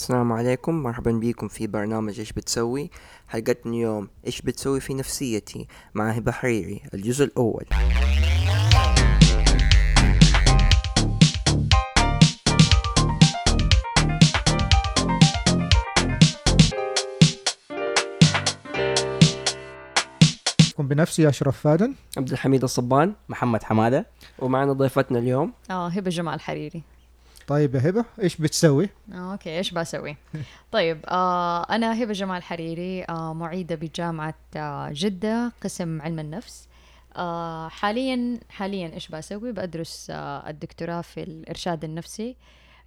[0.00, 2.90] السلام عليكم مرحبا بكم في برنامج إيش بتسوي؟
[3.28, 7.64] حلقتنا اليوم إيش بتسوي في نفسيتي؟ مع هبة حريري الجزء الأول.
[20.78, 21.94] بنفسي أشرف فادن.
[22.16, 24.06] عبد الحميد الصبان محمد حمادة.
[24.38, 25.52] ومعنا ضيفتنا اليوم.
[25.70, 26.82] آه هبة جمال الحريري
[27.50, 30.16] طيب يا هبة إيش بتسوي؟ آه، okay إيش بسوي؟
[30.72, 36.68] طيب آه أنا هبة جمال الحريري آه معيدة بجامعة آه جدة قسم علم النفس.
[37.16, 42.36] آه حاليا حاليا إيش بسوي؟ بدرس آه الدكتوراه في الإرشاد النفسي.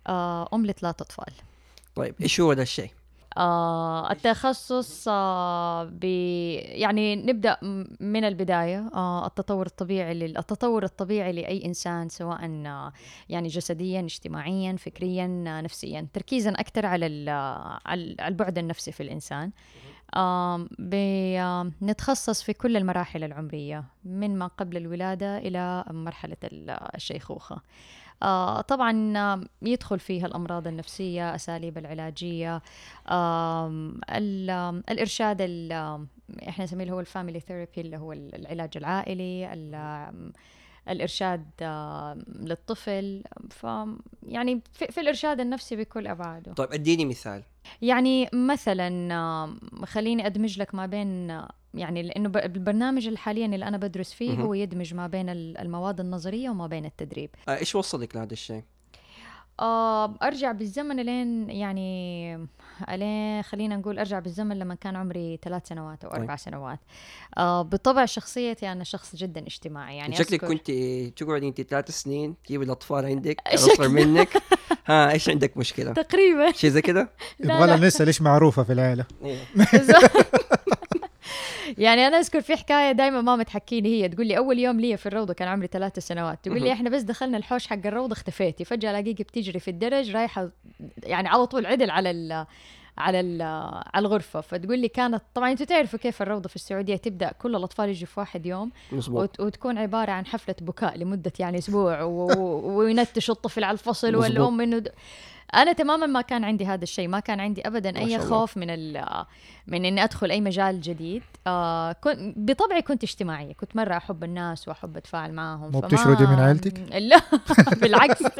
[0.08, 1.34] آه ام لثلاث اطفال
[1.96, 2.92] طيب إيش هو ده الشيء؟
[3.38, 7.58] آه التخصص آه ب يعني نبدأ
[8.00, 12.94] من البداية آه التطور الطبيعي لل- التطور الطبيعي لأي إنسان سواء آه
[13.30, 17.30] يعني جسديا اجتماعيا فكريا آه نفسيا تركيزا أكثر على ال-
[17.86, 19.52] على على البعد النفسي في الإنسان.
[20.18, 26.70] آم، ب- آم، نتخصص في كل المراحل العمرية من ما قبل الولادة إلى مرحلة ال-
[26.96, 27.62] الشيخوخة.
[28.24, 32.62] آه، طبعا يدخل فيها الأمراض النفسية أساليب العلاجية
[34.90, 35.42] الإرشاد
[36.50, 40.34] إحنا نسميه هو ال family therapy اللي هو ال- العلاج العائلي ال- آم،
[40.90, 43.24] الإرشاد آم، للطفل.
[43.50, 43.64] ف
[44.28, 46.54] يعني في, في الإرشاد النفسي بكل أبعاده.
[46.54, 47.44] طيب اديني مثال.
[47.82, 51.42] يعني مثلا خليني أدمج لك ما بين
[51.74, 54.34] يعني لأنه البرنامج اللي حاليا اللي أنا بدرس فيه.
[54.34, 57.30] هو يدمج ما بين ال- المواد النظرية وما بين التدريب.
[57.48, 58.64] آه إيش وصلك لهذا الشيء؟
[59.60, 62.48] آه أرجع بالزمن لين يعني
[62.92, 66.20] لين خلينا نقول أرجع بالزمن لما كان عمري ثلاث سنوات أو طيب.
[66.22, 66.80] أربع سنوات.
[67.38, 69.98] آه بطبع شخصيتي أنا شخص جدا اجتماعي.
[69.98, 70.72] يعني شكلك أذكر- كنت
[71.20, 74.30] تقعدي أنت ثلاث سنين تجيبي الأطفال عندك اصغر منك.
[74.86, 76.52] ها إيش عندك مشكلة؟ تقريبا.
[76.52, 77.68] شيء زي كده؟ يبغى.
[77.68, 79.38] لها نسأل إيش معروفة في العائلة إيه.
[81.78, 84.10] يعني أنا أذكر في حكاية دائما ماما تحكيني هي.
[84.10, 86.40] تقول لي أول يوم لي في الروضة كان عمري ثلاث سنوات.
[86.44, 86.72] تقول لي.
[86.74, 88.66] إحنا بس دخلنا الحوش حق الروضة اختفيتي.
[88.66, 90.50] فجأة ألاقيك بتجري في الدرج رايحة
[91.04, 92.46] يعني على طول عدل على ال
[92.98, 93.42] على ال
[93.94, 94.42] على الغرفة.
[94.42, 98.20] فتقول لي كانت طبعا أنتوا تعرفوا كيف الروضة في السعودية تبدأ؟ كل الأطفال يجوا في
[98.20, 98.72] واحد يوم
[99.22, 104.08] وت- وتكون عبارة عن حفلة بكاء لمدة يعني أسبوع و- وينتشوا الطفل على الفصل.
[104.16, 104.92] والأم إنه د-
[105.56, 108.20] أنا تماما ما كان عندي هذا الشيء ما كان عندي ابدا أي.
[108.20, 108.94] خوف من
[109.68, 111.24] من إني أدخل أي مجال جديد.
[111.48, 116.40] آه كنت بطبعي كنت اجتماعية كنت مرة أحب الناس وأحب أتفاعل معهم مو بتشردي من
[116.40, 116.80] عيلتك؟
[117.12, 117.22] لا
[117.82, 118.24] بالعكس.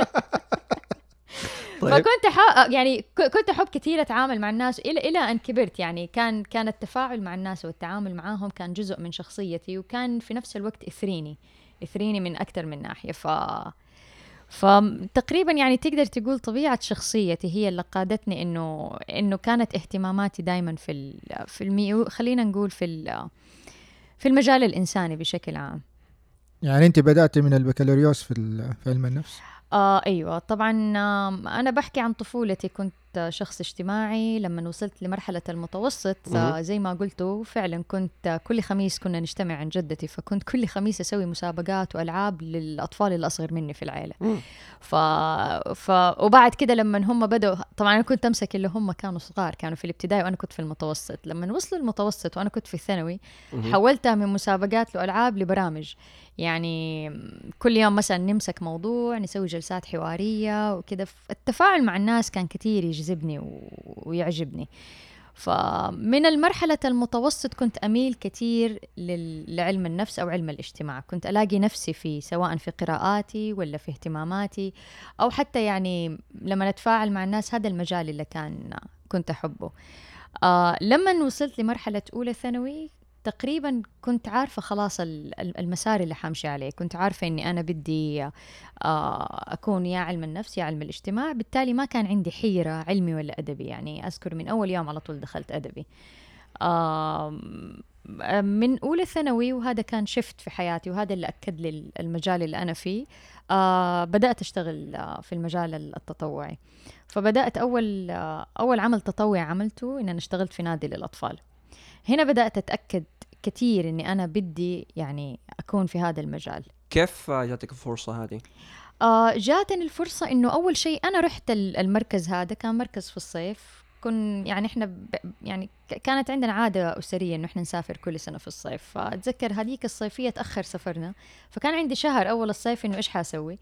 [1.82, 1.92] طيب.
[1.92, 2.68] فكنت ح...
[2.70, 5.80] يعني كنت أحب كثير أتعامل مع الناس إلى إلى أن كبرت.
[5.80, 10.58] يعني كان كان التفاعل مع الناس والتعامل معاهم كان جزء من شخصيتي وكان في نفس
[10.58, 11.38] الوقت يثريني
[11.82, 13.12] يثريني من أكثر من ناحية.
[13.12, 13.28] ف
[14.54, 20.92] فتقريبا يعني تقدر تقول طبيعة شخصيتي هي اللي قادتني إنه إنه كانت اهتماماتي دائما في
[20.92, 21.14] ال...
[21.48, 22.06] في المي...
[22.06, 23.28] خلينا نقول في ال...
[24.18, 25.82] في المجال الإنساني بشكل عام.
[26.62, 28.34] يعني أنت بدأت من البكالوريوس في
[28.84, 29.40] في علم النفس؟
[29.74, 30.40] آه أيوه.
[30.40, 30.72] طبعا
[31.60, 32.68] أنا بحكي عن طفولتي.
[32.68, 32.94] كنت
[33.30, 36.18] شخص اجتماعي لما وصلت لمرحلة المتوسط.
[36.62, 41.26] زي ما قلتوا فعلا كنت كل خميس كنا نجتمع عند جدتي فكنت كل خميس أسوي
[41.26, 43.84] مسابقات وألعاب للأطفال اللي اصغر مني في
[44.22, 44.38] مم.
[44.80, 44.96] ف...
[45.76, 45.92] ف...
[46.20, 49.86] وبعد كده لما هم بدأوا طبعا أنا كنت أمسك اللي هم كانوا صغار كانوا في
[49.86, 53.20] الابتدائي وأنا كنت في المتوسط لما وصلوا المتوسط وأنا كنت في الثانوي.
[53.72, 55.94] حولتها من مسابقات لألعاب لبرامج
[56.38, 57.12] يعني
[57.60, 63.40] كل يوم مثلا نمسك موضوع نسوي جلسات حوارية وكذا التفاعل مع الناس كان كتير يجذبني
[64.06, 64.70] ويعجبني.
[65.34, 71.00] فمن المرحلة المتوسط كنت أميل كتير لل- لعلم النفس أو علم الاجتماع.
[71.00, 74.74] كنت ألاقي نفسي فيه سواء في قراءاتي ولا في اهتماماتي
[75.22, 78.74] أو حتى يعني لما نتفاعل مع الناس هذا المجال اللي كان
[79.10, 79.72] كنت أحبه.
[80.44, 82.90] آه لما وصلت لمرحلة أولى ثانوي
[83.24, 86.70] تقريبا كنت عارفة خلاص ال- ال- المسار اللي حامشي عليه.
[86.70, 88.32] كنت عارفة أني أنا بدي آه
[89.54, 91.32] أكون يا علم النفس يا علم الاجتماع.
[91.32, 93.64] بالتالي ما كان عندي حيرة علمي ولا أدبي.
[93.66, 95.86] يعني أذكر من أول يوم على طول دخلت أدبي.
[98.44, 102.74] من أولى ثانوي وهذا كان شفت في حياتي وهذا اللي أكد لي المجال اللي أنا
[102.74, 103.06] فيه.
[103.52, 106.58] آه بدأت أشتغل آه في المجال التطوعي.
[107.08, 108.12] فبدأت أول
[108.60, 111.38] أول عمل تطوعي عملته إن أنا اشتغلت في نادي للأطفال.
[112.10, 113.04] هنا بدأت أتأكد
[113.44, 116.64] كثير إني أنا بدي يعني أكون في هذا المجال.
[116.90, 118.40] كيف جاتك الفرصة هذه؟
[119.02, 123.84] آه جاتني الفرصة إنه أول شيء أنا رحت ال- المركز هذا كان مركز في الصيف.
[124.02, 125.08] كن يعني إحنا ب
[125.42, 125.70] يعني
[126.04, 128.84] كانت عندنا عادة أسرية إنه إحنا نسافر كل سنة في الصيف.
[128.84, 131.14] فأتذكر هذيك الصيفية تأخر سفرنا.
[131.50, 133.60] فكان عندي شهر أول الصيف إنه إيش حأسوي؟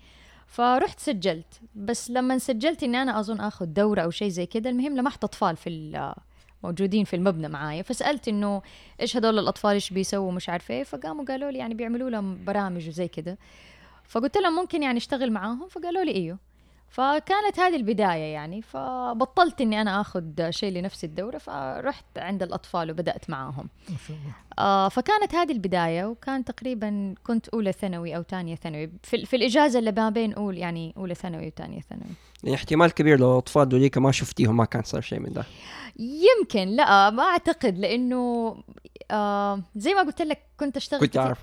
[0.48, 1.60] فرحت سجلت.
[1.76, 5.58] بس لما سجلت إني أنا أظن آخذ دورة أو شيء زي كده المهم لمحت أطفال
[5.58, 6.14] في ال-
[6.64, 8.62] موجودين في المبنى معايا فسألت إنه
[9.02, 10.74] إيش هدول الأطفال إيش بيسووا مش عارفة.
[10.74, 13.38] إيه فقاموا قالوا لي يعني بيعملوا لهم برامج وزي كده.
[14.04, 15.68] فقلت لهم ممكن يعني أشتغل معاهم.
[15.68, 16.38] فقالوا لي إيوه.
[16.90, 18.62] فكانت هذه البداية يعني.
[18.62, 21.38] فبطلت إني أنا آخذ شيء لنفس الدورة.
[21.38, 23.70] فرحت عند الأطفال وبدأت معاهم.
[24.60, 26.06] آه فكانت هذه البداية.
[26.06, 28.92] وكان تقريبا كنت أولى ثانوي أو ثانية ثانوي.
[29.04, 32.14] في, في الإجازة اللي ما بين أول يعني أولى ثانوي وثانية ثانوي.
[32.44, 35.44] يعني احتمال كبير لو الأطفال دوليك ما شفتيهم ما كان صار شيء من ده
[36.00, 38.56] يمكن لا ما أعتقد لأنه
[39.12, 41.34] آه زي ما قلت لك كنت أشتغل كنت.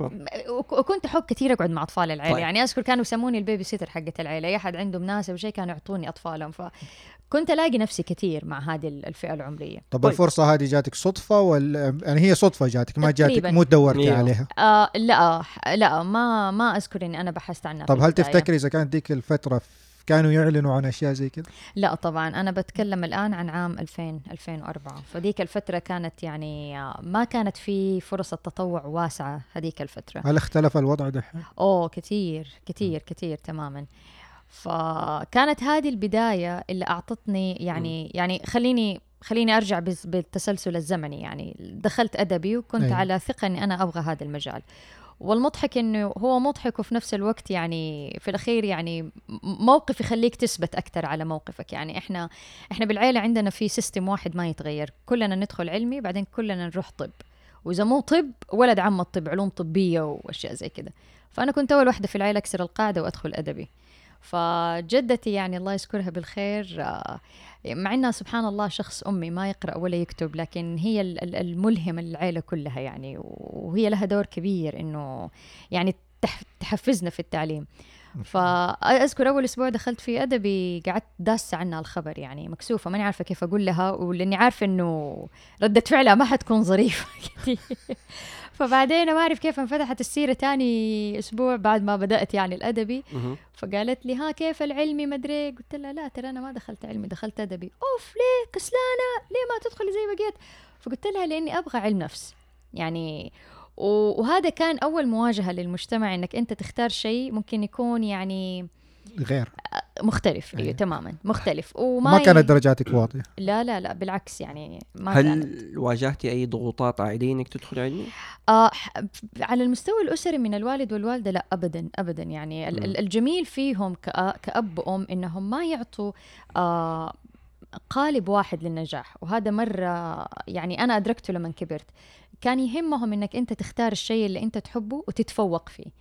[0.50, 2.43] وك- وكنت أحب كثير أقعد مع أطفال العيلة طيب.
[2.43, 6.09] يعني أذكر كانوا يسموني ال babysitter حقت العيلة أي أحد عنده مناسبة شيء كانوا يعطوني
[6.09, 10.12] أطفالهم فكنت ألاقي نفسي كثير مع هذه الفئة العمرية طب طيب.
[10.12, 13.45] الفرصة هذه جاتك صدفة ولا يعني هي صدفة جاتك ما جاتك.
[13.47, 14.11] مو دورتي.
[14.11, 15.43] عليها آه لا
[15.75, 18.12] لا ما ما أذكر إني أنا بحثت عنها طب هل.
[18.12, 19.61] تفتكري إذا كانت ديك الفترة
[20.08, 21.44] كانوا يعلنوا عن أشياء زي كذا؟
[21.76, 27.25] لا طبعا أنا بتكلم الآن عن عام 2000 2004 فديك الفترة كانت يعني آه، ما
[27.25, 30.22] كانت في فرص التطوع واسعة هذيك الفترة.
[30.25, 33.87] هل اختلف الوضع دحين؟ أوه كثير كثير كثير تماما.
[34.49, 41.56] فكانت هذه البداية اللي أعطتني يعني يعني خليني خليني أرجع بالتسلسل الزمني يعني.
[41.84, 42.96] دخلت أدبي وكنت أيوة.
[42.96, 44.62] على ثقة إني أنا أبغى هذا المجال.
[45.20, 49.11] والمضحك إنه هو مضحك وفي نفس الوقت يعني في الأخير يعني
[49.43, 51.73] موقف يخليك تثبت أكثر على موقفك.
[51.73, 52.29] يعني إحنا
[52.73, 54.91] إحنا بالعيلة عندنا في سيستم واحد ما يتغير.
[55.06, 57.11] كلنا ندخل علمي بعدين كلنا نروح طب.
[57.65, 60.93] وإذا مو طب ولد عم الطب علوم طبية وأشياء زي كده.
[61.31, 63.69] فأنا كنت أول واحدة في العيلة أكسر القاعدة وأدخل أدبي.
[64.20, 67.20] فجدتي يعني الله يذكرها بالخير آه،
[67.67, 72.03] مع إنها سبحان الله شخص أمي ما يقرأ ولا يكتب لكن هي ال- ال- الملهمة
[72.03, 75.31] للعيلة كلها يعني وهي لها دور كبير إنه
[75.70, 77.67] يعني تح- تحفزنا في التعليم.
[78.25, 83.44] فأذكر أول أسبوع دخلت في أدبي قعدت داسة عنها الخبر يعني مكسوفة ماني عارفة كيف
[83.44, 85.29] أقول لها ولأني عارفة إنه
[85.62, 87.06] ردة فعلها ما حتكون ظريفة
[88.59, 93.05] فبعدين ما أعرف كيف انفتحت السيرة تاني أسبوع بعد ما بدأت يعني الأدبي.
[93.55, 97.41] فقالت لي ها كيف العلمي؟ مدري قلت لها لا ترى أنا ما دخلت علمي دخلت
[97.41, 97.73] أدبي.
[97.82, 100.35] أوف ليه؟ كسلانة؟ ليه ما تدخلي زي بقيت
[100.81, 102.35] فقلت لها لأني أبغى علم نفس.
[102.75, 103.32] يعني
[103.80, 108.66] وهذا كان أول مواجهة للمجتمع إنك أنت تختار شيء ممكن يكون يعني
[109.19, 109.48] غير
[110.02, 110.76] مختلف أيوه أيوة.
[110.76, 115.78] تماما مختلف وما ما كانت درجاتك واطيه لا لا لا بالعكس يعني ما كانت هل
[115.78, 118.04] واجهتي أي ضغوطات عائلية إنك تدخلي علمي؟
[118.48, 118.70] آه
[119.40, 122.69] على المستوى الأسري من الوالد والوالدة لا أبدا أبدا يعني.
[122.69, 126.12] ال- الجميل فيهم كأ- كأب وأم إنهم ما يعطوا
[126.56, 127.12] آه
[127.91, 131.87] قالب واحد للنجاح وهذا مرة يعني أنا أدركته لما كبرت.
[132.41, 135.93] كان يهمهم إنك أنت تختار الشيء اللي أنت تحبه وتتفوق فيه.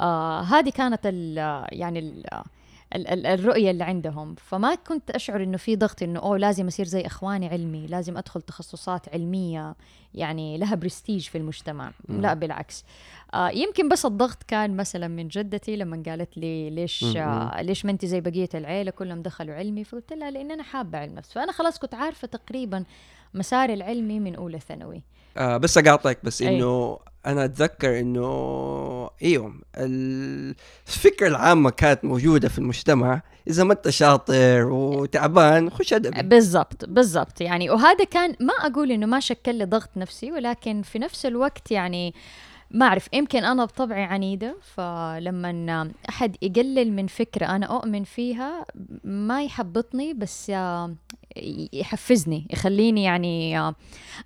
[0.00, 1.36] آه هذه كانت ال
[1.72, 2.24] يعني ال
[2.94, 4.34] ال- ال- الرؤية اللي عندهم.
[4.34, 8.42] فما كنت أشعر إنه في ضغط إنه أوه لازم أصير زي إخواني علمي لازم أدخل
[8.42, 9.76] تخصصات علمية
[10.14, 11.92] يعني لها برستيج في المجتمع.
[12.08, 12.20] مم.
[12.20, 12.84] لا بالعكس.
[13.34, 17.04] آه يمكن بس الضغط كان مثلا من جدتي لما قالت لي ليش.
[17.16, 19.84] آه ليش ما أنت زي بقية العيلة؟ كلهم دخلوا علمي.
[19.84, 22.84] فقلت لها لأن أنا حابة علم نفس فأنا خلاص كنت عارفة تقريبا
[23.34, 25.02] مساري العلمي من أولى ثانوي.
[25.36, 26.48] آه بس أقاطعك بس أي.
[27.28, 33.22] أنا أتذكر إنه إيوه الفكرة العامة كانت موجودة في المجتمع.
[33.48, 37.40] إذا ما أنت شاطر وتعبان خش ادبي بالضبط بالضبط.
[37.40, 41.70] يعني وهذا كان ما أقول إنه ما شكل لي ضغط نفسي ولكن في نفس الوقت
[41.70, 42.14] يعني
[42.70, 44.56] ما أعرف يمكن أنا بطبعي عنيدة.
[44.74, 48.64] فلما أحد يقلل من فكرة أنا أؤمن فيها
[49.04, 50.52] ما يحبطني بس
[51.72, 53.58] يحفزني يخليني يعني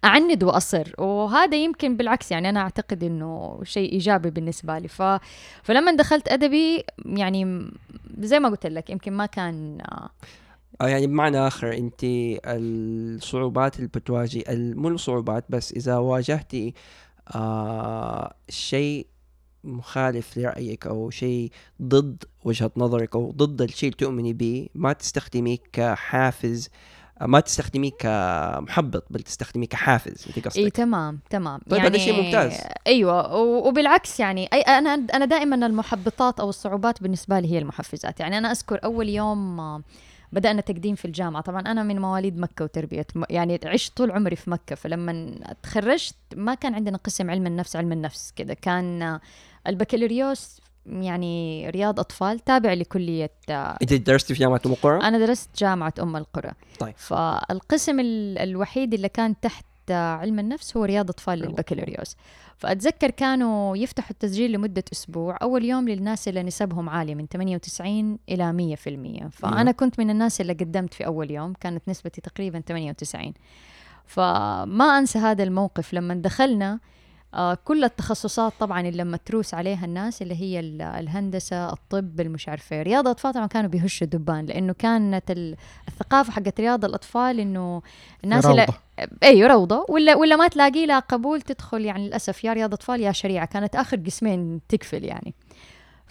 [0.04, 0.92] أعند وأصر.
[0.98, 4.88] وهذا يمكن بالعكس يعني أنا أعتقد إنه شيء إيجابي بالنسبة لي.
[4.88, 5.02] ف...
[5.62, 7.70] فلما دخلت أدبي يعني
[8.18, 9.78] زي ما قلت لك يمكن ما كان
[10.80, 12.00] آه، يعني بمعنى آخر أنت
[12.46, 16.74] الصعوبات اللي بتواجهي مو الصعوبات بس إذا واجهتي
[17.34, 19.06] آه شيء
[19.64, 21.50] مخالف لرأيك أو شيء
[21.82, 26.68] ضد وجهة نظرك أو ضد الشيء اللي تؤمني به ما تستخدميه كحافز
[27.22, 30.24] ما تستخدميه كمحبط بل تستخدميه كحافز.
[30.26, 31.60] انت اي قصدك تمام تمام.
[31.70, 32.52] طيب هذا شيء ممتاز.
[32.86, 38.20] أيوه وبالعكس يعني أي أنا أنا دائما المحبطات أو الصعوبات بالنسبة لي هي المحفزات.
[38.20, 39.82] يعني أنا أذكر أول يوم آه،
[40.32, 41.42] بدأنا تقديم في الجامعة.
[41.42, 43.06] طبعا أنا من مواليد مكة وتربية.
[43.30, 44.74] يعني عشت طول عمري في مكة.
[44.74, 48.54] فلما تخرجت ما كان عندنا قسم علم النفس علم النفس كده.
[48.54, 49.20] كان آه،
[49.66, 55.50] البكالوريوس يعني رياض أطفال تابع لكلية آه، إنت درستي في جامعة أم القرى؟ أنا درست
[55.58, 56.50] جامعة أم القرى.
[56.78, 56.94] طيب.
[56.96, 62.16] فالقسم ال- الوحيد اللي كان تحت آه، علم النفس هو رياض رياض للبكالوريوس.
[62.58, 65.38] فأتذكر كانوا يفتحوا التسجيل لمدة أسبوع.
[65.42, 69.70] أول يوم للناس اللي نسبهم عالية من 98 إلى 100% فأنا مم.
[69.76, 73.32] كنت من الناس اللي قدمت في أول يوم كانت نسبتي تقريبا 98
[74.06, 75.94] فما أنسى هذا الموقف.
[75.94, 76.78] لما دخلنا
[77.34, 82.48] آه كل التخصصات طبعا اللي لما تروس عليها الناس اللي هي ال- الهندسة الطب المش
[82.48, 85.56] عارفه رياض الاطفال طبعا كانوا بيهشوا دبان لأنه كانت ال-
[85.88, 87.82] الثقافة حقت رياض الأطفال إنه
[88.24, 88.66] الناس اللي.
[89.22, 89.86] أيوه روضة.
[89.88, 93.46] ولا ولا ما تلاقي لها قبول تدخل يعني للأسف يا رياض أطفال يا شريعة.
[93.46, 95.34] كانت آخر قسمين تقفل يعني.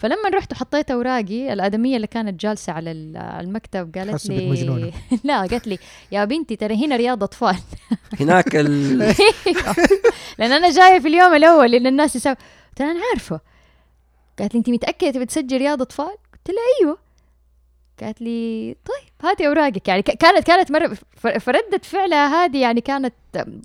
[0.01, 4.91] فلما رحت وحطيت أوراقي الآدمية اللي كانت جالسة على ال- المكتب قالت لي مجنونة.
[5.23, 5.77] لا قالت لي
[6.11, 7.55] يا بنتي ترى هنا رياض أطفال.
[8.19, 8.97] هناك ال...
[10.39, 13.39] لأن أنا جاية في اليوم الأول لأن الناس يسوي قلت لها أنا عارفة.
[14.39, 16.97] قالت لي انت متأكدة تبي تسجل رياض أطفال؟ قلت لها أيوه.
[18.03, 19.87] قالت لي طيب هاتي أوراقك.
[19.87, 23.13] يعني كانت كانت مرة ف- فردة فعلها هذه يعني كانت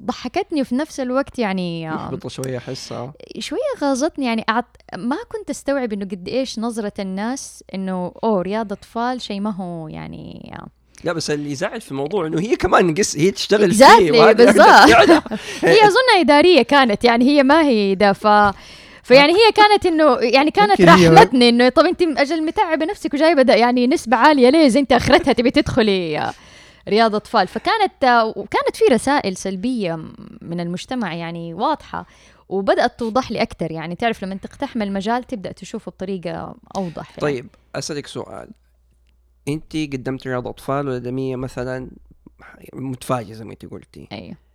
[0.04, 3.12] ضحكتني وفي نفس الوقت يعني محبطه شوية أحسها.
[3.38, 4.64] شوية غاظتني يعني أعط...
[4.96, 9.88] ما كنت أستوعب إنه قد إيش نظرة الناس إنه أوه رياض أطفال شيء ما هو
[9.88, 10.52] يعني
[11.04, 14.66] لا بس اللي يزعل في الموضوع إنه هي كمان قس هي تشتغل فيه بالضبط.
[15.64, 18.26] هي أظنها إدارية كانت يعني هي ما هي ده ف
[19.06, 23.86] فيعني هي كانت انه يعني كانت رحمتني إنه طب أنت أجل متعبة نفسك وجايبة يعني
[23.86, 26.32] نسبة عالية ليه زي أنت أخرتها تبي تدخلي
[26.88, 28.04] رياض أطفال؟ فكانت
[28.36, 29.98] وكانت في رسائل سلبية
[30.42, 32.06] من المجتمع يعني واضحة
[32.48, 37.20] وبدأت توضح لي أكثر يعني تعرف لما تقتحم المجال تبدأ تشوفه بطريقة أوضح يعني.
[37.20, 38.48] طيب أسألك سؤال.
[39.48, 41.90] أنت قدمت رياض أطفال والادميه مثلا
[42.72, 44.45] متفاجئة زي ما أنت قلتي؟ أيوه.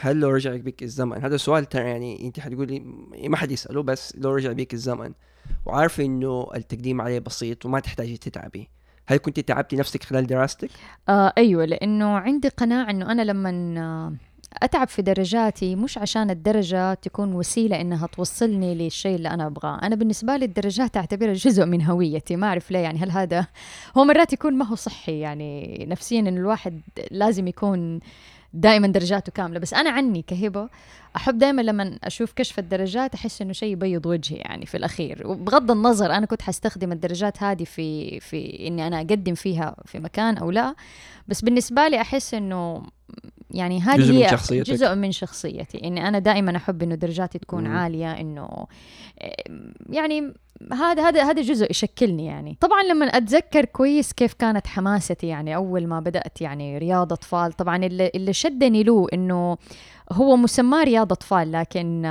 [0.00, 2.80] هل لو رجع بك الزمن هذا سؤال ترى يعني أنت حتقولي
[3.28, 5.12] ما حد يسأله بس لو رجع بك الزمن
[5.66, 8.68] وعارفه إنه التقديم عليه بسيط وما تحتاجي تتعبي
[9.06, 10.70] هل كنت تعبتي نفسك خلال دراستك؟
[11.08, 13.50] آه أيوه لأنه عندي قناعة إنه أنا لما
[14.62, 19.96] أتعب في درجاتي مش عشان الدرجة تكون وسيلة إنها توصلني للشيء اللي أنا أبغاه أنا
[19.96, 23.46] بالنسبة لي الدرجات أعتبرها جزء من هويتي ما أعرف ليه يعني هل هذا
[23.96, 28.00] هو مرات يكون ما هو صحي يعني نفسيا ان الواحد لازم يكون
[28.54, 29.58] دائما درجاته كاملة.
[29.58, 30.68] بس أنا عني كهبة
[31.16, 35.22] أحب دائما لما أشوف كشف الدرجات أحس إنه شيء يبيض وجهي يعني في الأخير.
[35.26, 40.36] وبغض النظر أنا كنت حستخدم الدرجات هذه في في إني أنا أقدم فيها في مكان
[40.36, 40.74] أو لا.
[41.28, 42.82] بس بالنسبة لي أحس إنه
[43.50, 44.70] يعني هذه جزء من هي شخصيتك.
[44.70, 47.76] جزء من شخصيتي اني أنا دائما أحب إنه درجاتي تكون مم.
[47.76, 48.66] عالية إنه
[49.90, 50.34] يعني
[50.72, 55.86] هذا هذا هذا جزء يشكلني يعني طبعا لما أتذكر كويس كيف كانت حماستي يعني أول
[55.86, 59.58] ما بدأت يعني رياض أطفال طبعا اللي, اللي شدني له إنه
[60.12, 62.06] هو مسماه رياض أطفال لكن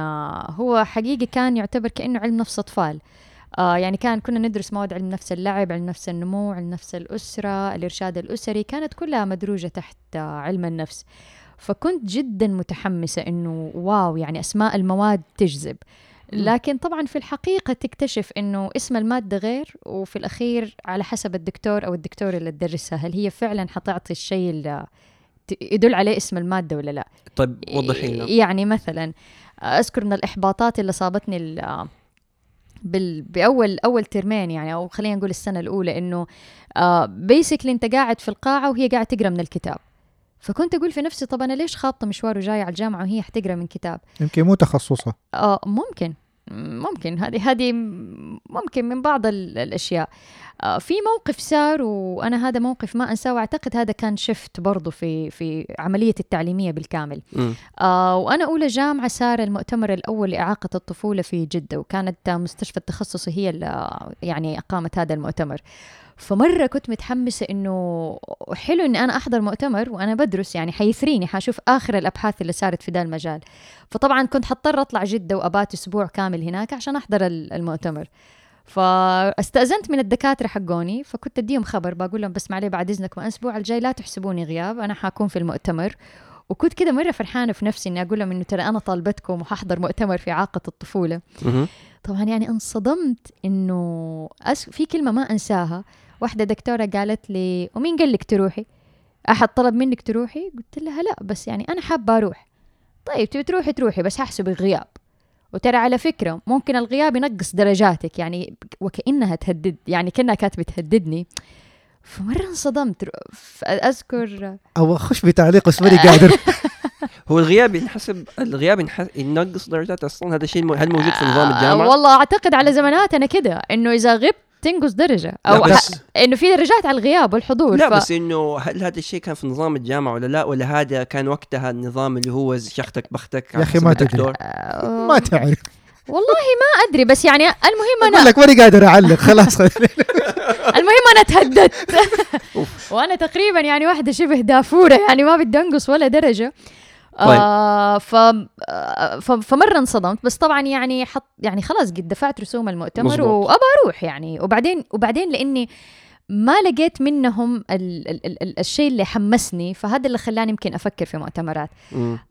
[0.50, 3.00] هو حقيقي كان يعتبر كأنه علم نفس أطفال
[3.60, 7.76] آه يعني كان كنا ندرس مواد علم نفس اللعب علم نفس النمو علم نفس الأسرة
[7.76, 11.06] الإرشاد الأسري كانت كلها مدروجة تحت آه علم النفس.
[11.58, 15.78] فكنت جدا متحمسة إنه واو يعني أسماء المواد تجذب.
[16.34, 21.94] لكن طبعا في الحقيقة تكتشف إنه اسم المادة غير وفي الأخير على حسب الدكتور أو
[21.94, 24.86] الدكتورة اللي تدرسها هل هي فعلا حتعطي الشيء اللي
[25.62, 27.08] يدل عليه اسم المادة ولا لا.
[27.36, 28.26] طيب وضحي لنا.
[28.30, 29.14] يعني مثلا
[29.64, 31.88] أذكر من الإحباطات اللي صابتني ال-
[32.84, 33.22] بال...
[33.22, 36.28] بأول أول ترمين يعني أو خلينا نقول السنة الأولى إنه
[37.08, 39.78] بيسكلي أنت قاعد في القاعة وهي قاعدة تقرأ من الكتاب.
[40.40, 43.68] فكنت أقول في نفسي طب أنا ليش خابطه مشوار وجايه على الجامعة وهي حتقرأ من
[43.68, 45.14] كتاب؟ يمكن مو تخصصها.
[45.34, 46.14] آه ممكن.
[46.52, 47.20] ممكن.
[47.20, 47.72] هذه هذه
[48.50, 50.10] ممكن من بعض ال- الأشياء.
[50.64, 55.30] آه في موقف صار وأنا هذا موقف ما أنساه وأعتقد هذا كان شفت برضه في
[55.30, 57.22] في عملية التعليمية بالكامل.
[57.82, 63.50] آه وأنا أولى جامعة صار المؤتمر الأول لإعاقة الطفولة في جدة وكانت مستشفى التخصصي هي
[63.50, 65.62] اللي يعني أقامت هذا المؤتمر.
[66.18, 68.18] فمرة كنت متحمسة إنه
[68.54, 72.92] حلو إني أنا أحضر مؤتمر وأنا بدرس يعني حيثريني حشوف آخر الأبحاث اللي صارت في
[72.92, 73.40] ذا المجال.
[73.92, 78.08] فطبعا كنت حضطر أطلع جدة وأبات أسبوع كامل هناك عشان أحضر ال- المؤتمر.
[78.66, 83.80] فاستأذنت من الدكاترة حقوني فكنت أديهم خبر بقول لهم بس معلي بعد إذنكم الأسبوع الجاي
[83.80, 85.96] لا تحسبوني غياب أنا حكون في المؤتمر.
[86.50, 90.18] وكنت كده مرة فرحانة في نفسي إني أقول لهم إنه ترى أنا طالبتكم وححضر مؤتمر
[90.18, 91.22] في إعاقة الطفولة.
[92.04, 93.34] طبعا يعني انصدمت
[94.42, 94.70] أس...
[94.70, 95.84] في كلمة ما أنساها
[96.24, 98.66] واحدة دكتورة قالت لي ومين قال لك تروحي؟
[99.30, 102.48] أحد طلب منك تروحي؟ قلت لها لا بس يعني أنا حابة أروح
[103.06, 104.88] طيب تبي تروحي تروحي بس ححسبك غياب
[105.54, 111.28] وترى على فكرة ممكن الغياب ينقص درجاتك يعني وكأنها تهدد يعني كأنها كانت بتهددني
[112.04, 113.10] فمرة انصدمت
[113.64, 116.38] أذكر أو اخش بتعليق بس ماني قادر
[117.30, 119.06] هو الغياب ينحسب الغياب ينح...
[119.16, 120.74] ينقص درجات أصلا هذا شيء م...
[120.74, 124.92] هل موجود في نظام آه، الجامعة؟ والله أعتقد على زماناتنا كده إنه إذا غبت تنقص
[124.92, 125.38] درجة.
[125.46, 127.94] أو بس ح- إنه في درجات على الغياب والحضور لا ف...
[127.94, 131.70] بس إنه هل هذا الشيء كان في نظام الجامعة ولا لا؟ ولا هذا كان وقتها
[131.70, 134.34] النظام اللي هو شختك بختك؟ يا حسب ما تدري.
[134.42, 135.58] آه، ما تعرف.
[136.08, 136.24] والله
[136.62, 139.62] ما أدري بس يعني المهم أقول أنا لك ماني قادر أعلق خلاص.
[140.78, 141.74] المهم أنا تهددت.
[142.92, 146.54] وأنا تقريبا يعني واحدة شبه دافورة يعني ما بدي أنقص ولا درجة.
[147.20, 148.16] آه ف...
[148.16, 149.32] آه، ف...
[149.32, 153.28] فمرة انصدمت بس طبعا يعني حط يعني خلاص قد دفعت رسوم المؤتمر مزبوط.
[153.28, 155.70] وابى أروح يعني وبعدين وبعدين لأني
[156.30, 158.08] ما لقيت منهم ال...
[158.10, 158.26] ال...
[158.26, 158.44] ال...
[158.44, 158.60] ال...
[158.60, 161.70] الشيء اللي حمسني فهذا اللي خلاني يمكن أفكر في مؤتمرات.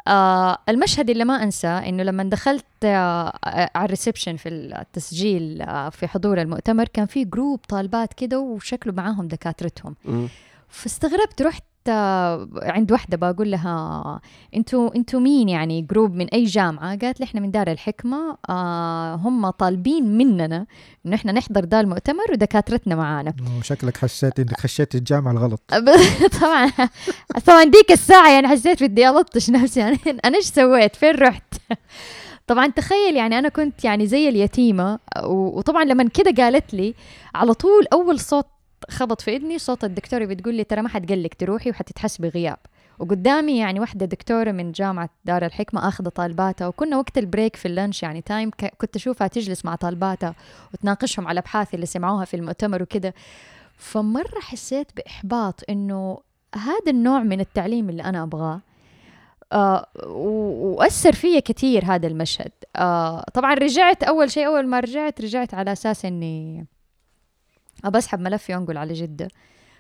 [0.09, 3.33] آه المشهد اللي ما أنساه إنه لما دخلت آه
[3.75, 8.93] على ال reception في التسجيل آه في حضور المؤتمر كان في group طالبات كده وشكله
[8.93, 10.29] معاهم دكاترتهم مم.
[10.69, 14.21] فاستغربت رحت آه، عند واحدة بقول لها
[14.57, 19.15] أنتوا أنتوا مين يعني group من أي جامعة؟ قالت لي إحنا من دار الحكمة آه
[19.15, 20.67] هم طالبين مننا
[21.07, 23.35] إنه إحنا نحضر ده المؤتمر ودكاترتنا معانا.
[23.63, 25.61] شكلك حسيت إنك خشيت الجامعة الغلط.
[26.41, 26.71] طبعا
[27.47, 31.55] طبعا ديك الساعة يعني حسيت بدي ألطش نفسي يعني أنا إيش سويت؟ فين رحت؟
[32.47, 36.95] طبعا تخيل يعني أنا كنت يعني زي اليتيمة و- وطبعا لما كده قالت لي
[37.35, 38.47] على طول أول صوت
[38.91, 42.59] خبط في إذني صوت الدكتورة بتقول لي ترى ما حتقلك تروحي وحتتحسبي غياب
[42.99, 47.67] وقدامي يعني واحدة دكتورة من جامعة دار الحكمة أخذ طالباتها وكنا وقت ال break في
[47.69, 50.35] ال lunch يعني time كنت أشوفها تجلس مع طالباتها
[50.75, 53.15] وتناقشهم على الأبحاث اللي سمعوها في المؤتمر وكده.
[53.77, 56.19] فمرة حسيت بإحباط إنه
[56.55, 58.61] هذا النوع من التعليم اللي أنا أبغاه
[59.53, 62.53] آه و- وأثر فيا كثير هذا المشهد.
[62.77, 66.67] آه طبعا رجعت أول شيء أول ما رجعت رجعت على أساس إني
[67.85, 69.29] أبى أسحب ملفي وأنقل على جدة.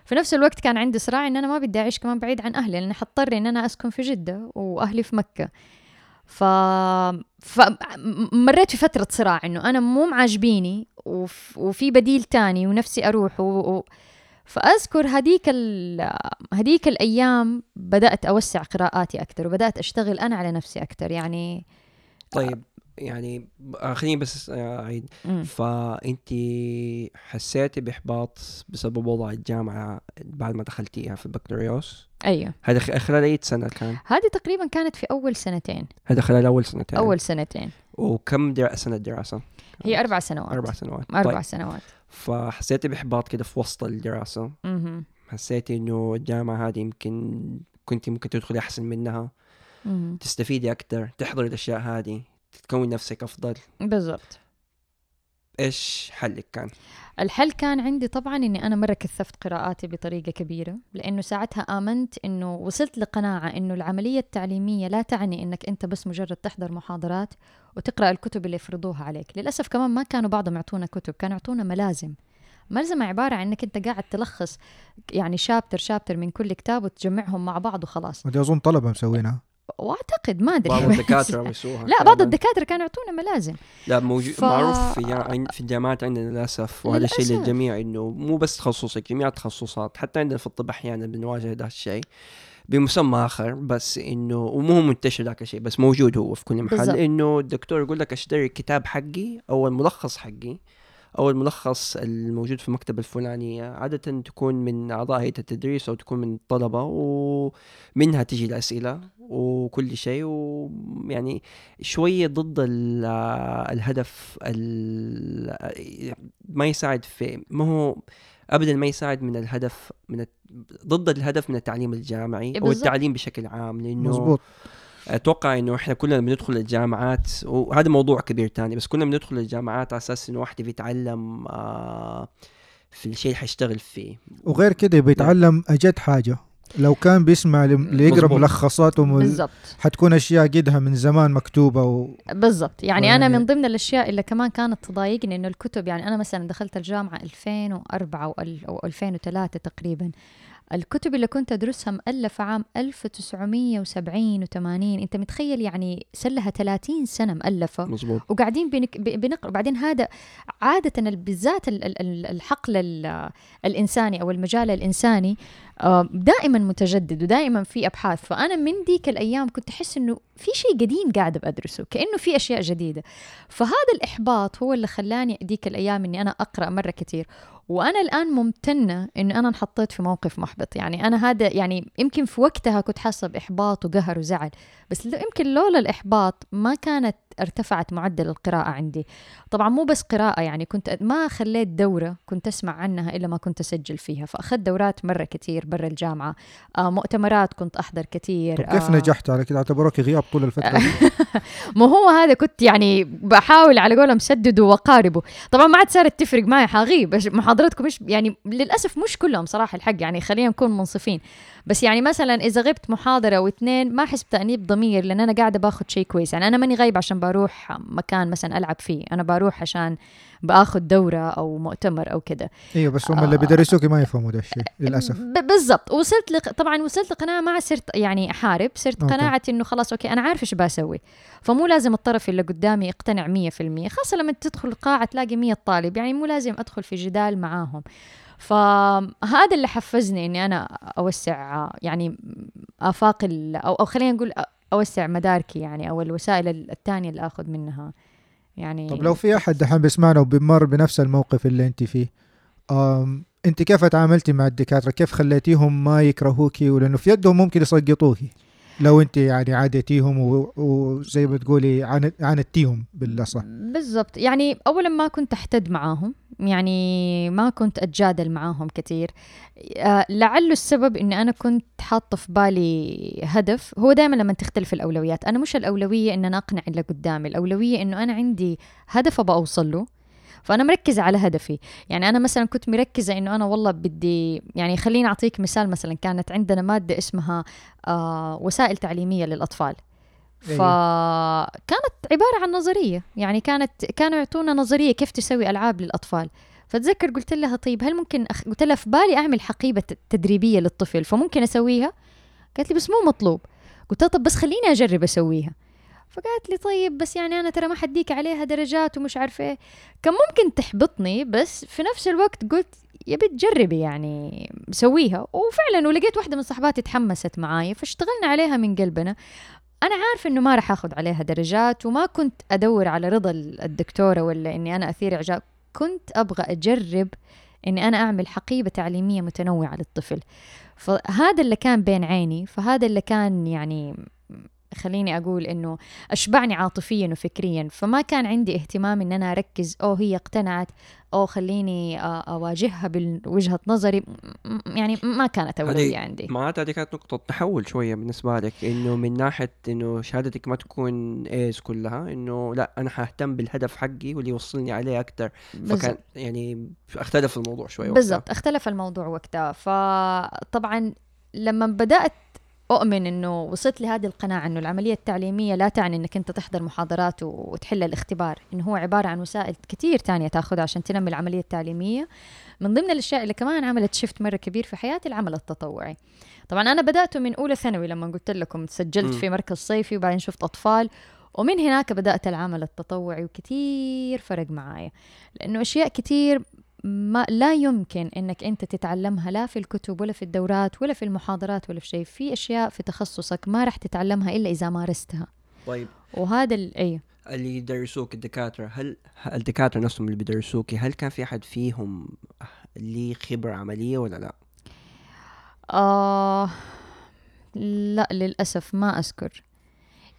[0.04, 2.80] في نفس الوقت كان عندي صراع إن أنا ما بدي أعيش كمان بعيد عن أهلي
[2.80, 5.48] لأن حضطر إن أنا أسكن في جدة وأهلي في مكة.
[6.26, 6.44] ف...
[8.32, 11.58] مريت في فترة صراع إنه أنا مو معجبيني وف...
[11.58, 13.44] وفي بديل تاني ونفسي أروح و...
[13.44, 13.84] و...
[14.44, 16.10] فأذكر هديك ال...
[16.52, 21.66] هديك الأيام بدأت أوسع قراءاتي أكثر وبدأت أشتغل أنا على نفسي أكثر يعني
[22.30, 22.62] طيب.
[22.98, 25.08] يعني آه، خليني بس آه، أعيد.
[25.24, 25.42] مم.
[25.42, 26.28] فانت
[27.14, 32.54] حسيتي بإحباط بسبب وضع الجامعة بعد ما دخلتيها في البكالوريوس؟ أيوه.
[32.62, 35.86] هذا خلال أي سنة كان؟ هذه تقريبا كانت في أول سنتين.
[36.04, 36.98] هذا خلال أول سنتين.
[36.98, 37.70] أول سنتين.
[37.94, 38.74] وكم در...
[38.74, 39.40] سنة دراسة؟
[39.84, 40.52] هي أربع سنوات.
[40.52, 41.04] أربع سنوات.
[41.14, 41.42] أربع طيب.
[41.42, 41.82] سنوات.
[42.08, 45.04] فحسيتي بإحباط كده في وسط الدراسة؟ مهم.
[45.28, 47.40] حسيتي إنه الجامعة هذه يمكن
[47.84, 49.30] كنت ممكن تدخلي أحسن منها؟
[49.84, 50.16] مهم.
[50.16, 52.22] تستفيدي أكثر تحضري الأشياء هذه؟
[52.58, 53.54] تكون نفسك أفضل.
[53.80, 54.38] بالضبط.
[55.60, 56.68] إيش حلك كان؟
[57.20, 62.54] الحل كان عندي طبعا إني أنا مرة كثفت قراءاتي بطريقة كبيرة لأنه ساعتها آمنت إنه
[62.54, 67.34] وصلت لقناعة إنه العملية التعليمية لا تعني إنك أنت بس مجرد تحضر محاضرات
[67.76, 69.38] وتقرأ الكتب اللي يفرضوها عليك.
[69.38, 72.14] للأسف كمان ما كانوا بعضهم يعطونا كتب كانوا يعطونا ملازم.
[72.70, 74.58] ملزمة عبارة عن إنك أنت قاعد تلخص
[75.12, 78.26] يعني شابتر شابتر من كل كتاب وتجمعهم مع بعض وخلاص.
[78.26, 79.40] ودي أظن طلبة مسوينها.
[79.78, 83.54] واعتقد ما أدري بعض الدكاترة بيسووها لا بعض الدكاترة كانوا يعطونا ملازم
[83.86, 85.44] لا موجود ف- معروف في جا...
[85.52, 87.38] في الجامعات عندنا للأسف وهذا الشيء.
[87.38, 92.02] للجميع إنه مو بس تخصصك جميع التخصصات حتى عندنا في الطب أحيانا بنواجه هذا الشيء
[92.68, 96.90] بمسمى آخر بس إنه ومو منتشر ذاك الشيء بس موجود هو في كل محل.
[96.96, 100.58] إنه الدكتور يقول لك اشتري الكتاب حقي أو الملخص حقي
[101.18, 106.34] أو الملخص الموجود في المكتبه الفلانيه عادة تكون من أعضاء هيئة التدريس أو تكون من
[106.34, 111.42] الطلبة ومنها تجي الأسئلة وكل شيء ويعني
[111.80, 113.04] شوية ضد ال-
[113.72, 116.14] الهدف ال-
[116.48, 117.96] ما يساعد في ما هو
[118.50, 120.24] ابدا ما يساعد من الهدف من
[120.86, 122.52] ضد الهدف من التعليم الجامعي أو.
[122.70, 124.40] التعليم بشكل عام لأنه مزبوط
[125.08, 129.98] أتوقع إنه إحنا كلنا بندخل الجامعات وهذا موضوع كبير تاني بس كلنا بندخل الجامعات على
[129.98, 132.28] أساس إنه واحد بيتعلم آه
[132.90, 134.16] في الشيء اللي حيشتغل فيه.
[134.44, 136.36] وغير كده بيتعلم أجد حاجة.
[136.78, 138.34] لو كان بيسمع ليقرأ.
[138.38, 139.18] ملخصات وم...
[139.18, 139.50] بالضبط.
[139.78, 142.08] حتكون أشياء قدها من زمان مكتوبة و...
[142.32, 142.82] بالضبط.
[142.82, 146.46] يعني أنا يعني- من ضمن الأشياء اللي كمان كانت تضايقني إنه الكتب يعني أنا مثلا
[146.48, 150.10] دخلت الجامعة 2004 وأل- أو 2003 تقريبا.
[150.72, 154.56] الكتب اللي كنت ادرسها مؤلفه عام 1970 و80
[155.02, 157.84] أنت متخيل يعني سلها 30 سنة مؤلفة.
[157.84, 158.98] مزبوط وقاعدين بنك...
[159.00, 160.08] ب- بنقرا بعدين هذا
[160.62, 163.30] عادة ال- بالذات ال- ال- ال- الحقل ال-
[163.64, 165.36] الإنساني أو المجال الإنساني
[165.80, 168.24] آه، دائما متجدد ودائما في أبحاث.
[168.24, 172.60] فأنا من ديك الأيام كنت أحس إنه في شيء قديم قاعدة بدرسه كأنه في أشياء
[172.60, 173.02] جديدة.
[173.48, 177.26] فهذا الإحباط هو اللي خلاني ديك الأيام إني أنا أقرأ مرة كثير
[177.72, 180.76] وأنا الآن ممتنة انه أنا انحطيت في موقف محبط.
[180.76, 184.50] يعني أنا هذا يعني يمكن في وقتها كنت حاسة بإحباط وقهر وزعل
[184.90, 189.06] بس يمكن لولا الإحباط ما كانت ارتفعت معدل القراءة عندي.
[189.50, 193.60] طبعا مو بس قراءة يعني كنت ما خليت دورة كنت أسمع عنها إلا ما كنت
[193.60, 194.26] أسجل فيها.
[194.26, 196.34] فأخذت دورات مرة كتير برا الجامعة.
[196.78, 198.56] آه مؤتمرات كنت أحضر كتير.
[198.56, 198.90] طب كيف آه.
[198.90, 200.82] نجحت على كده؟ اعتبروك غياب طول الفترة
[201.76, 205.22] ما هو هذا كنت يعني بحاول على قولهم سددوا وقاربوا.
[205.50, 209.94] طبعا ما عاد صارت تفرق معي حغيب محاضراتكم مش يعني للأسف مش كلهم صراحة الحق
[210.02, 211.20] يعني خلينا نكون منصفين.
[211.66, 215.58] بس يعني مثلا إذا غبت محاضرة أو اثنين ما احس بتانيب ضمير لأن أنا قاعدة
[215.58, 216.32] باخذ شيء كويس.
[216.32, 219.04] يعني أنا ماني غايب عشان بروح مكان مثلا ألعب فيه.
[219.12, 219.96] أنا بروح عشان
[220.42, 222.50] بآخذ دورة أو مؤتمر أو كده.
[222.76, 225.20] إيوه بس هم اللي بيدرسوك ما يفهموا ده الشيء للأسف.
[225.20, 225.92] بالضبط.
[225.92, 226.52] وصلت لق...
[226.52, 228.70] طبعا وصلت لقناعه ما صرت يعني أحارب.
[228.74, 229.04] صرت.
[229.04, 231.00] قناعه إنه خلاص أوكي أنا عارف إيش بسوي.
[231.42, 235.96] فمو لازم الطرف اللي قدامي يقتنع 100% خاصة لما تدخل القاعة تلاقي 100 طالب.
[235.96, 237.82] يعني مو لازم أدخل في جدال معاهم.
[238.38, 242.16] فهذا اللي حفزني إني أنا أوسع يعني
[242.80, 243.56] آفاق ال...
[243.56, 244.32] أو أو خلينا نقول
[244.72, 247.92] أوسع مداركي يعني أو الوسائل الثانية اللي آخذ منها.
[248.56, 252.06] يعني طب لو في أحد دحين بيسمعنا وبيمر بنفس الموقف اللي أنت فيه
[252.70, 258.30] أم أنت كيف تعاملتي مع الدكاترة؟ كيف خليتيهم ما يكرهوكي؟ ولأنه في يدهم ممكن يسقطوكي.
[258.80, 263.42] لو انت يعني عادتيهم و- وزي ما تقولي عاند- عاندتيهم بالأصح.
[263.44, 264.16] بالضبط.
[264.16, 269.10] يعني اولا ما كنت أحتد معاهم يعني ما كنت أتجادل معاهم كثير.
[269.76, 273.74] آه لعله السبب إني أنا كنت حاطة في بالي هدف.
[273.78, 275.24] هو دائما لما تختلف الأولويات.
[275.24, 277.28] أنا مش الأولوية إن أنا أقنع اللي قدامي.
[277.28, 278.58] الأولوية إنه أنا عندي
[278.88, 279.86] هدف أبغى أوصل له.
[280.42, 281.58] فأنا مركزة على هدفي.
[281.88, 286.32] يعني أنا مثلا كنت مركزة إنه أنا والله بدي يعني خليني أعطيك مثال مثلا كانت
[286.32, 287.44] عندنا مادة اسمها
[287.88, 289.74] آه وسائل تعليمية للأطفال.
[290.48, 290.58] أيوة.
[290.58, 293.02] فكانت عبارة عن نظرية.
[293.16, 296.30] يعني كانت كانوا يعطونا نظرية كيف تسوي ألعاب للأطفال.
[296.68, 298.42] فتذكر قلت لها طيب هل ممكن أخ...
[298.42, 301.92] قلت لها في بالي أعمل حقيبة تدريبية للطفل فممكن أسويها؟
[302.56, 303.40] قالت لي بس مو مطلوب.
[303.88, 305.50] قلت لها طب بس خليني أجرب أسويها.
[306.12, 309.58] فقالت لي طيب بس يعني أنا ترى ما حديك عليها درجات ومش عارفة إيه.
[310.02, 312.74] كان ممكن تحبطني بس في نفس الوقت قلت
[313.06, 315.26] يا بنت جربي يعني سويها.
[315.32, 319.16] وفعلا ولقيت واحدة من صحباتي تحمست معاي فاشتغلنا عليها من قلبنا.
[319.82, 323.30] أنا عارفة إنه ما راح أخذ عليها درجات وما كنت أدور على رضا
[323.64, 325.42] الدكتورة ولا إني أنا أثير إعجاب.
[325.72, 327.08] كنت أبغى أجرب
[327.66, 330.20] إني أنا أعمل حقيبة تعليمية متنوعة للطفل.
[330.76, 333.94] فهذا اللي كان بين عيني فهذا اللي كان يعني
[334.74, 335.78] خليني أقول إنه
[336.10, 340.68] أشبعني عاطفيا وفكريا فما كان عندي اهتمام إن أنا أركز أو هي اقتنعت
[341.14, 344.02] أو خليني أواجهها بوجهه نظري
[344.66, 349.14] يعني ما كانت اولويه عندي معناتها هذه كانت نقطة تحول شوية بالنسبة لك إنه من
[349.14, 354.72] ناحية إنه شهادتك ما تكون ايز كلها إنه لأ أنا حاهتم بالهدف حقي واللي يوصلني
[354.72, 355.30] عليه أكثر
[355.68, 355.96] فكان.
[356.16, 357.94] يعني اختلف الموضوع شوي وقتها.
[357.94, 360.92] بالضبط اختلف الموضوع وقتها فطبعا
[361.34, 362.12] لما بدأت
[362.76, 367.82] أؤمن إنه وصلت لهذه القناعة إنه العملية التعليمية لا تعني إنك أنت تحضر محاضرات وتحل
[367.82, 372.08] الاختبار إنه هو عبارة عن وسائل كتير تانية تأخذها عشان تنمي العملية التعليمية.
[372.60, 375.96] من ضمن الأشياء اللي كمان عملت شيفت مرة كبير في حياتي العمل التطوعي.
[376.48, 379.14] طبعا أنا بدأته من أولى ثانوي لما قلت لكم سجلت.
[379.14, 380.90] في مركز صيفي وبعدين شفت أطفال.
[381.34, 384.90] ومن هناك بدأت العمل التطوعي وكتير فرق معايا.
[385.40, 386.42] لأنه أشياء كتير
[386.84, 391.70] ما لا يمكن إنك أنت تتعلمها لا في الكتب ولا في الدورات ولا في المحاضرات
[391.70, 392.04] ولا في شيء.
[392.04, 395.26] في أشياء في تخصصك ما راح تتعلمها إلا إذا مارستها.
[395.66, 395.88] طيب.
[396.14, 398.96] وهذا اي اللي يدرسوك الدكاترة هل
[399.32, 402.08] الدكاترة نفسهم اللي بيدرسوك هل كان في أحد فيهم
[402.76, 404.34] ليه خبرة عملية ولا لا؟
[405.70, 406.50] آه
[407.54, 409.42] لا للأسف ما أذكر.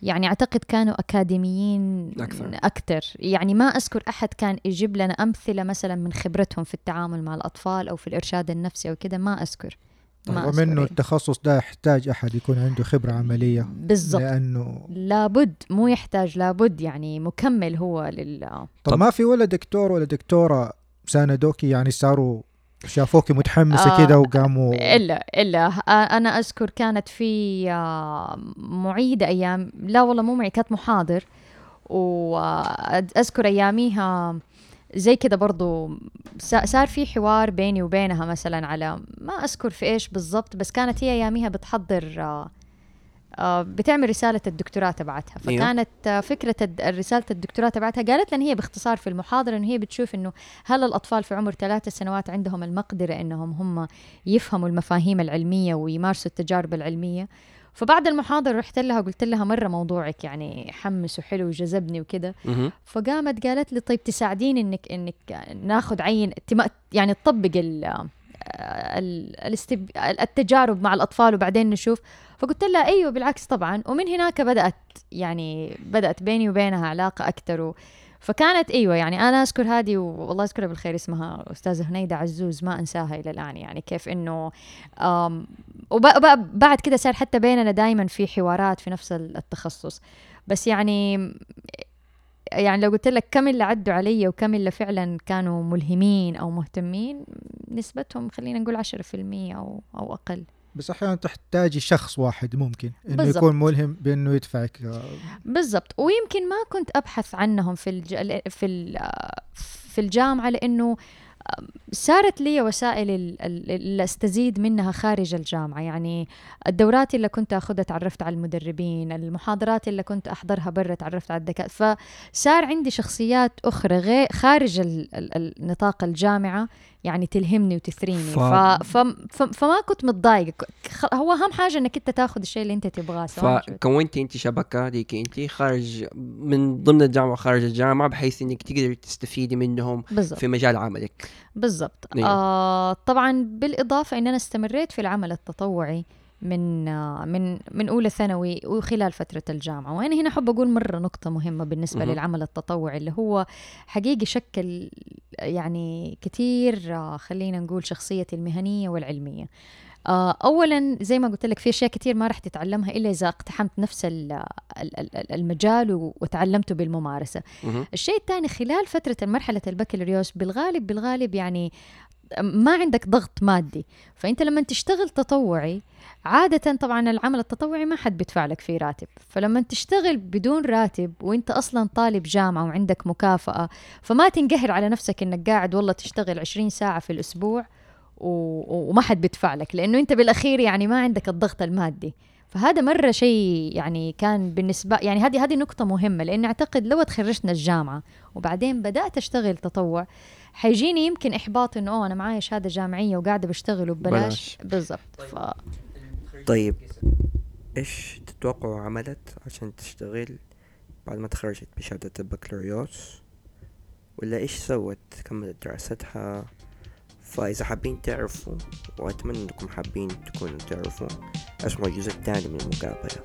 [0.03, 2.49] يعني أعتقد كانوا أكاديميين أكثر.
[2.63, 3.01] أكثر.
[3.19, 7.89] يعني ما أذكر أحد كان يجيب لنا أمثلة مثلا من خبرتهم في التعامل مع الأطفال
[7.89, 9.77] أو في الإرشاد النفسي أو كده ما أذكر.
[10.27, 10.63] ما رغم أذكر.
[10.63, 10.87] انه إيه.
[10.87, 14.21] التخصص ده يحتاج أحد يكون عنده خبرة عملية؟ بالضبط.
[14.21, 18.49] لأنه لابد مو يحتاج لابد يعني مكمل هو لل
[18.83, 20.73] طب, طب- ما في ولا دكتور ولا دكتورة
[21.07, 22.41] ساندوكي يعني صاروا
[22.87, 29.71] شافوكي متحمسة آه، كده وقاموا الا إلا آه، أنا أذكر كانت في آه، معيده أيام
[29.79, 31.23] لا والله مو معي كانت محاضر.
[31.89, 34.35] وأذكر أياميها
[34.95, 35.97] زي كده برضو.
[36.65, 41.11] صار في حوار بيني وبينها مثلا على ما أذكر في إيش بالضبط بس كانت هي
[41.11, 42.49] أياميها بتحضر آه،
[43.61, 45.61] بتعمل رسالة الدكتوراه تبعتها أيوه.
[45.61, 50.15] فكانت آه، فكرة رسالة الدكتوراه تبعتها قالت لنا هي باختصار في المحاضرة إنه هي بتشوف
[50.15, 50.33] إنه
[50.65, 53.87] هل الأطفال في عمر ثلاثة سنوات عندهم المقدرة إنهم هم
[54.25, 57.27] يفهموا المفاهيم العلمية ويمارسوا التجارب العلمية
[57.73, 62.05] فبعد المحاضرة رحت لها قلت لها مرة موضوعك يعني حمس وحلو وجذبني
[62.45, 62.71] مهم.
[62.85, 66.31] فقامت قالت لي طيب تساعديني إنك إنك ناخذ عين
[66.93, 67.51] يعني تطبق
[69.45, 69.89] الاستب...
[69.97, 71.99] التجارب مع الأطفال وبعدين نشوف
[72.43, 73.83] فقلت لها أيوه بالعكس طبعا.
[73.85, 74.75] ومن هناك بدأت
[75.11, 77.75] يعني بدأت بيني وبينها علاقة أكثر و...
[78.19, 83.15] فكانت أيوه يعني أنا اذكر هذه والله يذكرها بالخير اسمها أستاذة هنيدة عزوز ما أنساها
[83.15, 83.57] إلى الآن.
[83.57, 84.51] يعني كيف إنه
[85.91, 90.01] وبعد كده صار حتى بيننا دائما في حوارات في نفس التخصص.
[90.47, 91.33] بس يعني
[92.51, 97.25] يعني لو قلت لك كم اللي عدوا علي وكم اللي فعلا كانوا ملهمين أو مهتمين
[97.71, 98.81] نسبتهم خلينا نقول 10%
[99.55, 100.43] أو أو أقل.
[100.75, 103.35] بس أحيانا تحتاجي شخص واحد ممكن إنه بالضبط.
[103.37, 104.81] يكون ملهم بإنه يدفعك
[105.45, 108.15] بالضبط ويمكن ما كنت أبحث عنهم في الج...
[108.49, 108.99] في ال...
[109.93, 110.97] في الجامعة لأنه
[111.91, 115.81] صارت لي وسائل اللي أستزيد منها خارج الجامعة.
[115.81, 116.27] يعني
[116.67, 121.97] الدورات اللي كنت أخذها تعرفت على المدربين المحاضرات اللي كنت أحضرها برا تعرفت على الدكاترة
[122.33, 124.81] فصار عندي شخصيات أخرى غير خارج
[125.59, 126.67] نطاق الجامعة
[127.03, 128.23] يعني تلهمني وتثريني.
[128.23, 128.39] ف...
[128.39, 128.97] ف...
[129.29, 129.43] ف...
[129.43, 130.67] فما كنت متضايقة.
[131.13, 135.51] هو أهم حاجة إنك أنت تاخذ الشيء اللي أنت تبغاه فكونتي أنت شبكة ديك أنت
[135.51, 136.05] خارج
[136.39, 140.39] من ضمن الجامعة وخارج الجامعة بحيث إنك تقدر تستفيدي منهم بالزبط.
[140.39, 141.29] في مجال عملك.
[141.55, 142.07] بالضبط.
[142.25, 146.05] آه طبعا بالإضافة إن أنا استمريت في العمل التطوعي
[146.41, 146.85] من
[147.27, 149.93] من من أولى ثانوي وخلال فترة الجامعة.
[149.97, 153.45] وأنا هنا أحب أقول مرة نقطة مهمة بالنسبة م- للعمل التطوعي اللي هو
[153.87, 154.89] حقيقي شكل
[155.39, 159.45] يعني كثير خلينا نقول شخصيتي المهنية والعلمية.
[160.07, 164.07] اولا زي ما قلت لك في أشياء كثير ما راح تتعلمها إلا إذا اقتحمت نفس
[165.31, 167.41] المجال وتعلمته بالممارسة.
[167.93, 171.71] الشيء الثاني خلال فترة مرحلة البكالوريوس بالغالب بالغالب يعني
[172.41, 173.85] ما عندك ضغط مادي.
[174.15, 175.81] فأنت لما تشتغل تطوعي
[176.25, 179.07] عادة طبعا العمل التطوعي ما حد بيدفع لك فيه راتب.
[179.29, 183.69] فلما تشتغل بدون راتب وأنت أصلا طالب جامعة وعندك مكافأة
[184.01, 187.65] فما تنقهر على نفسك إنك قاعد والله تشتغل 20 ساعة في الأسبوع.
[188.23, 192.13] وما حد بيدفع لك لأنه أنت بالأخير يعني ما عندك الضغط المادي.
[192.49, 197.51] فهذا مرة شيء يعني كان بالنسبة يعني هذه هذه نقطة مهمة لأن أعتقد لو تخرجنا
[197.51, 198.03] الجامعة
[198.35, 200.07] وبعدين بدأت أشتغل تطوع
[200.53, 204.57] حيجيني يمكن إحباط إنه أوه أنا معايا شهادة جامعية وقاعدة بشتغل وببلاش.
[204.63, 205.21] بالضبط.
[205.21, 205.35] ف...
[206.45, 206.75] طيب
[207.77, 210.37] إيش تتوقعوا عملت عشان تشتغل
[211.07, 213.21] بعد ما تخرجت بشهادة البكالوريوس؟
[214.17, 216.45] ولا إيش سوت؟ كملت دراستها؟
[217.33, 218.53] فإذا حابين تعرفوا
[218.99, 221.07] وأتمنى أنكم حابين تكونوا تعرفوا
[221.65, 223.23] أسمعوا الجزء الثاني من المقابلة.